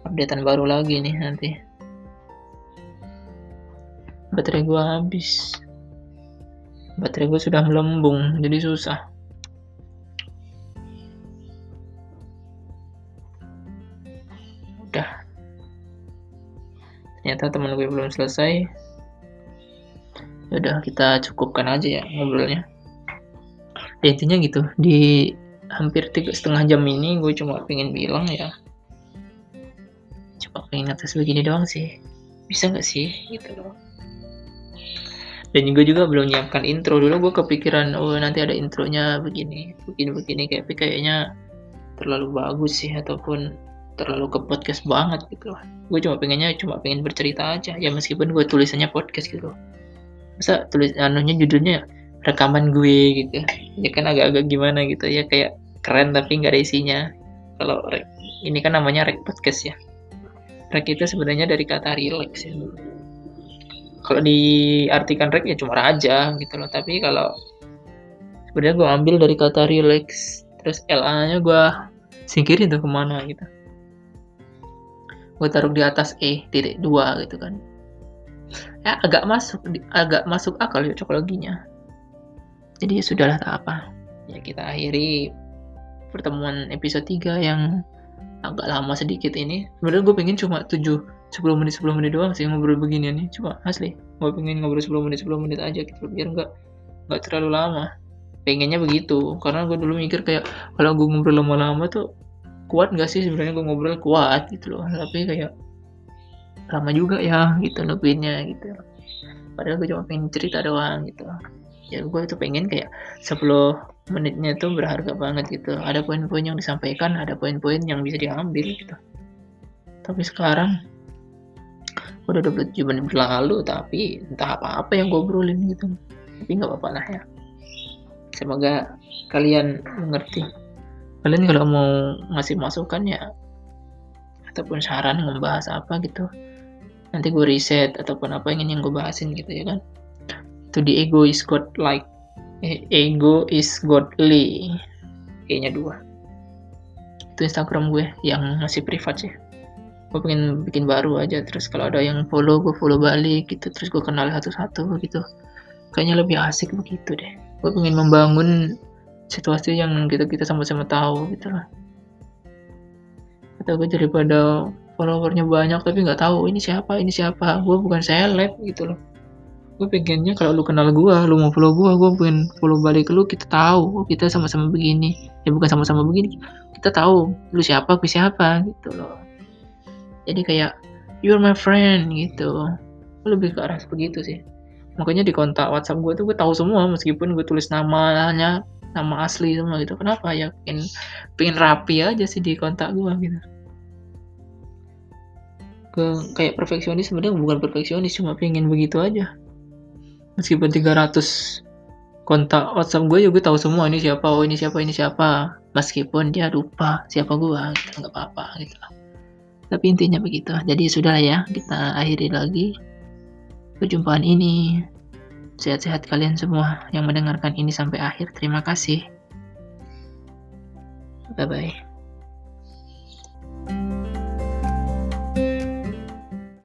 updatean 0.07 0.43
baru 0.43 0.67
lagi 0.67 0.99
nih 0.99 1.15
nanti. 1.15 1.49
Baterai 4.31 4.63
gue 4.63 4.79
habis. 4.79 5.59
Baterai 6.95 7.27
gue 7.27 7.39
sudah 7.39 7.63
melembung 7.67 8.39
jadi 8.39 8.57
susah. 8.63 8.99
Udah 14.87 15.20
ternyata 17.21 17.53
teman 17.53 17.77
gue 17.77 17.87
belum 17.87 18.09
selesai. 18.09 18.65
Udah 20.51 20.83
kita 20.83 21.23
cukupkan 21.23 21.69
aja 21.69 22.01
ya 22.01 22.03
ngobrolnya. 22.11 22.67
Ya, 24.03 24.11
intinya 24.11 24.35
gitu. 24.41 24.65
Di 24.81 25.31
hampir 25.71 26.11
tiga 26.11 26.35
setengah 26.35 26.67
jam 26.67 26.83
ini 26.83 27.21
gue 27.23 27.31
cuma 27.31 27.63
pengen 27.63 27.95
bilang 27.95 28.27
ya 28.27 28.51
cuma 30.41 30.67
pengen 30.67 30.91
atas 30.91 31.15
begini 31.15 31.45
doang 31.45 31.63
sih. 31.63 32.01
Bisa 32.51 32.67
nggak 32.67 32.83
sih? 32.83 33.13
Gitu 33.31 33.55
loh 33.55 33.71
dan 35.51 35.67
juga 35.67 35.81
juga 35.83 36.01
belum 36.07 36.31
nyiapkan 36.31 36.63
intro. 36.63 36.97
Dulu 36.99 37.27
gue 37.29 37.33
kepikiran 37.43 37.91
oh 37.95 38.15
nanti 38.15 38.39
ada 38.39 38.55
intronya 38.55 39.19
begini 39.19 39.75
begini 39.83 40.09
begini. 40.15 40.43
Kayak 40.47 40.71
kayaknya 40.71 41.35
terlalu 41.99 42.31
bagus 42.39 42.79
sih 42.81 42.91
ataupun 42.95 43.51
terlalu 44.01 44.27
ke 44.33 44.39
podcast 44.49 44.81
banget 44.89 45.21
gitu. 45.29 45.53
Loh 45.53 45.61
gue 45.91 45.99
cuma 45.99 46.15
pengennya 46.15 46.55
cuma 46.55 46.79
pengen 46.79 47.03
bercerita 47.03 47.59
aja. 47.59 47.75
Ya 47.75 47.91
meskipun 47.91 48.31
gue 48.31 48.47
tulisannya 48.47 48.87
podcast 48.87 49.27
gitu. 49.27 49.51
Masa 50.39 50.65
tulis 50.71 50.95
anunya 50.95 51.35
judulnya 51.35 51.83
rekaman 52.23 52.71
gue 52.71 53.27
gitu. 53.27 53.43
Ya 53.83 53.89
kan 53.91 54.07
agak-agak 54.07 54.47
gimana 54.47 54.87
gitu 54.87 55.11
ya 55.11 55.27
kayak 55.27 55.59
keren 55.83 56.15
tapi 56.15 56.39
nggak 56.39 56.55
ada 56.55 56.61
isinya. 56.63 56.99
Kalau 57.59 57.83
ini 58.47 58.57
kan 58.63 58.73
namanya 58.73 59.03
rek 59.03 59.19
podcast 59.27 59.67
ya. 59.67 59.75
Rek 60.71 60.87
itu 60.87 61.03
sebenarnya 61.03 61.51
dari 61.51 61.67
kata 61.67 61.99
relax 61.99 62.47
ya. 62.47 62.55
Kalau 64.01 64.23
diartikan 64.23 65.29
rek 65.29 65.43
ya 65.43 65.59
cuma 65.59 65.75
raja 65.75 66.39
gitu 66.39 66.55
loh. 66.55 66.71
Tapi 66.71 67.03
kalau 67.03 67.35
sebenarnya 68.49 68.75
gue 68.79 68.87
ambil 68.87 69.15
dari 69.19 69.35
kata 69.35 69.67
relax 69.67 70.39
terus 70.63 70.87
LA 70.87 71.35
nya 71.35 71.37
gue 71.43 71.63
singkirin 72.31 72.69
tuh 72.71 72.79
ke 72.79 72.87
mana 72.87 73.25
gitu 73.27 73.43
gue 75.41 75.49
taruh 75.49 75.73
di 75.73 75.81
atas 75.81 76.13
E 76.21 76.45
titik 76.53 76.77
dua 76.85 77.17
gitu 77.25 77.41
kan. 77.41 77.57
Ya 78.85 79.01
agak 79.01 79.25
masuk 79.25 79.65
agak 79.89 80.29
masuk 80.29 80.53
akal 80.61 80.85
ya 80.85 80.93
cocokologinya 80.93 81.71
jadi 82.81 82.97
ya 82.97 83.03
sudahlah 83.05 83.37
tak 83.37 83.61
apa. 83.61 83.93
Ya 84.25 84.41
kita 84.41 84.65
akhiri 84.65 85.29
pertemuan 86.09 86.73
episode 86.73 87.05
3 87.05 87.37
yang 87.37 87.85
agak 88.41 88.65
lama 88.65 88.97
sedikit 88.97 89.37
ini. 89.37 89.69
Sebenarnya 89.79 90.01
gue 90.01 90.15
pengen 90.17 90.35
cuma 90.35 90.65
7 90.65 90.81
10 90.81 91.59
menit 91.61 91.77
10 91.77 91.93
menit 91.95 92.11
doang 92.17 92.33
sih 92.33 92.49
ngobrol 92.49 92.81
beginian 92.81 93.21
nih. 93.21 93.29
Cuma 93.29 93.61
asli 93.69 93.93
gue 93.93 94.29
pengen 94.33 94.65
ngobrol 94.65 94.81
10 94.81 95.05
menit 95.05 95.21
10 95.21 95.37
menit 95.45 95.59
aja 95.61 95.85
gitu 95.85 96.09
biar 96.09 96.33
nggak 96.33 96.49
nggak 97.07 97.21
terlalu 97.29 97.53
lama. 97.53 97.85
Pengennya 98.41 98.81
begitu 98.81 99.37
karena 99.45 99.69
gue 99.69 99.77
dulu 99.77 100.01
mikir 100.01 100.25
kayak 100.25 100.49
kalau 100.73 100.97
gue 100.97 101.05
ngobrol 101.05 101.37
lama-lama 101.37 101.85
tuh 101.85 102.17
kuat 102.71 102.95
nggak 102.95 103.11
sih 103.11 103.27
sebenarnya 103.27 103.59
gue 103.59 103.65
ngobrol 103.67 103.99
kuat 103.99 104.47
gitu 104.47 104.79
loh. 104.79 104.87
Tapi 104.87 105.27
kayak 105.27 105.51
lama 106.71 106.91
juga 106.95 107.19
ya 107.19 107.59
gitu 107.59 107.83
nungguinnya 107.83 108.47
gitu. 108.47 108.71
Padahal 109.59 109.75
gue 109.83 109.87
cuma 109.91 110.07
pengen 110.07 110.31
cerita 110.31 110.63
doang 110.63 111.03
gitu. 111.11 111.27
Ya 111.91 112.07
gue 112.07 112.21
itu 112.23 112.35
pengen 112.39 112.71
kayak 112.71 112.87
10 113.19 113.43
menitnya 114.15 114.55
tuh 114.55 114.71
berharga 114.71 115.11
banget 115.11 115.51
gitu. 115.51 115.75
Ada 115.75 116.07
poin-poin 116.07 116.47
yang 116.47 116.55
disampaikan 116.55 117.19
ada 117.19 117.35
poin-poin 117.35 117.83
yang 117.83 117.99
bisa 118.07 118.15
diambil 118.15 118.71
gitu. 118.71 118.95
Tapi 120.07 120.23
sekarang 120.23 120.79
udah 122.31 122.39
27 122.39 122.87
menit 122.87 123.03
berlalu 123.11 123.59
tapi 123.67 124.23
entah 124.23 124.55
apa-apa 124.55 124.95
yang 124.95 125.11
gue 125.11 125.19
obrolin 125.19 125.67
gitu. 125.67 125.91
Tapi 126.39 126.51
nggak 126.55 126.71
apa-apa 126.71 126.89
lah 126.95 127.05
ya. 127.11 127.21
Semoga 128.31 128.95
kalian 129.27 129.83
mengerti 129.99 130.47
kalian 131.21 131.45
kalau 131.45 131.63
mau 131.65 131.89
ngasih 132.33 132.57
masukan 132.57 133.05
ya 133.05 133.31
ataupun 134.51 134.83
saran 134.83 135.21
membahas 135.23 135.69
apa 135.71 136.01
gitu 136.03 136.27
nanti 137.11 137.27
gue 137.31 137.43
riset 137.43 137.95
ataupun 137.99 138.31
apa 138.31 138.51
yang 138.51 138.67
ingin 138.67 138.79
gue 138.83 138.91
bahasin 138.91 139.35
gitu 139.35 139.51
ya 139.51 139.63
kan. 139.67 139.79
To 140.71 140.79
the 140.79 140.95
ego 140.95 141.27
is 141.27 141.43
god 141.43 141.67
like 141.75 142.07
eh, 142.63 142.87
ego 142.89 143.43
is 143.51 143.83
godly. 143.83 144.71
Kayaknya 145.47 145.71
dua. 145.75 145.95
Itu 147.35 147.43
instagram 147.43 147.91
gue 147.91 148.07
yang 148.23 148.63
masih 148.63 148.83
privat 148.87 149.19
sih. 149.19 149.31
Gue 150.11 150.19
pengen 150.23 150.63
bikin 150.67 150.87
baru 150.87 151.19
aja 151.23 151.43
terus 151.43 151.67
kalau 151.67 151.91
ada 151.91 151.99
yang 151.99 152.23
follow 152.31 152.59
gue 152.63 152.75
follow 152.79 152.99
balik 152.99 153.51
gitu 153.51 153.67
terus 153.71 153.91
gue 153.91 153.99
kenal 153.99 154.31
satu-satu 154.31 154.95
gitu. 155.03 155.19
Kayaknya 155.91 156.23
lebih 156.23 156.39
asik 156.39 156.71
begitu 156.71 157.19
deh. 157.19 157.35
Gue 157.59 157.75
pengen 157.75 157.99
membangun 157.99 158.79
situasi 159.31 159.79
yang 159.79 159.95
kita 160.11 160.27
kita 160.27 160.43
sama-sama 160.43 160.83
tahu 160.83 161.31
gitu 161.31 161.47
lah. 161.47 161.65
Atau 163.63 163.79
gue 163.79 163.87
daripada 163.87 164.67
followernya 164.99 165.47
banyak 165.47 165.79
tapi 165.81 166.03
nggak 166.03 166.19
tahu 166.19 166.51
ini 166.51 166.59
siapa 166.59 166.99
ini 166.99 167.09
siapa 167.09 167.63
gue 167.63 167.75
bukan 167.79 168.03
seleb 168.03 168.59
gitu 168.67 168.91
loh. 168.91 168.99
Gue 169.79 169.89
pengennya 169.89 170.35
kalau 170.35 170.53
lu 170.53 170.61
kenal 170.67 170.91
gue 170.91 171.15
lu 171.25 171.35
mau 171.39 171.49
follow 171.55 171.73
gue 171.73 171.91
gue 171.95 172.09
pengen 172.19 172.37
follow 172.59 172.77
balik 172.83 173.09
lu 173.09 173.23
kita 173.25 173.47
tahu 173.47 174.03
oh, 174.03 174.05
kita 174.05 174.27
sama-sama 174.27 174.67
begini. 174.67 175.31
Ya 175.47 175.55
bukan 175.55 175.71
sama-sama 175.71 176.03
begini 176.03 176.37
kita 176.75 176.91
tahu 176.91 177.31
lu 177.55 177.61
siapa 177.63 177.95
gue 177.95 178.09
siapa 178.09 178.67
gitu 178.67 178.93
loh. 178.93 179.15
Jadi 180.27 180.41
kayak 180.43 180.77
you're 181.23 181.39
my 181.39 181.55
friend 181.55 182.11
gitu. 182.11 182.67
Gue 183.23 183.29
lebih 183.31 183.55
ke 183.55 183.61
arah 183.63 183.79
begitu 183.87 184.21
sih. 184.21 184.41
Makanya 184.99 185.23
di 185.23 185.33
kontak 185.33 185.71
WhatsApp 185.71 186.01
gue 186.03 186.13
tuh 186.19 186.25
gue 186.27 186.35
tahu 186.35 186.51
semua 186.51 186.85
meskipun 186.89 187.37
gue 187.37 187.45
tulis 187.47 187.71
namanya 187.71 188.65
nama 188.95 189.25
asli 189.27 189.55
semua 189.55 189.81
gitu. 189.81 189.95
Kenapa? 189.97 190.31
Ya 190.31 190.51
pengen 190.63 190.87
pengen 191.35 191.55
rapi 191.57 192.03
aja 192.03 192.25
sih 192.27 192.43
di 192.43 192.55
kontak 192.55 192.93
gue 192.95 193.11
gitu. 193.21 193.39
Ke 195.91 196.03
kayak 196.35 196.55
perfeksionis 196.55 197.11
sebenarnya 197.11 197.35
bukan 197.35 197.59
perfeksionis 197.59 198.15
cuma 198.15 198.35
pengen 198.35 198.71
begitu 198.71 198.99
aja. 198.99 199.35
Meskipun 200.39 200.71
300 200.71 201.19
kontak 202.23 202.71
WhatsApp 202.77 203.11
gue 203.11 203.27
ya 203.27 203.29
tahu 203.29 203.57
semua 203.59 203.91
ini 203.91 203.99
siapa 203.99 204.23
oh 204.23 204.43
ini 204.43 204.55
siapa 204.55 204.77
ini 204.79 204.95
siapa. 204.95 205.59
Meskipun 205.71 206.35
dia 206.35 206.51
lupa 206.51 207.03
siapa 207.07 207.35
gue 207.39 207.61
gitu 207.79 208.03
nggak 208.03 208.11
apa-apa 208.11 208.59
gitu 208.59 208.75
tapi 209.71 209.87
intinya 209.87 210.19
begitu. 210.19 210.51
Jadi 210.51 210.91
sudah 210.91 211.15
ya 211.15 211.47
kita 211.47 211.95
akhiri 211.95 212.27
lagi 212.27 212.75
perjumpaan 213.79 214.21
ini 214.21 214.83
sehat-sehat 215.61 216.09
kalian 216.09 216.33
semua 216.35 216.89
yang 216.91 217.05
mendengarkan 217.05 217.53
ini 217.53 217.69
sampai 217.69 218.01
akhir. 218.01 218.33
Terima 218.33 218.65
kasih. 218.65 219.05
Bye 221.37 221.47
bye 221.47 221.90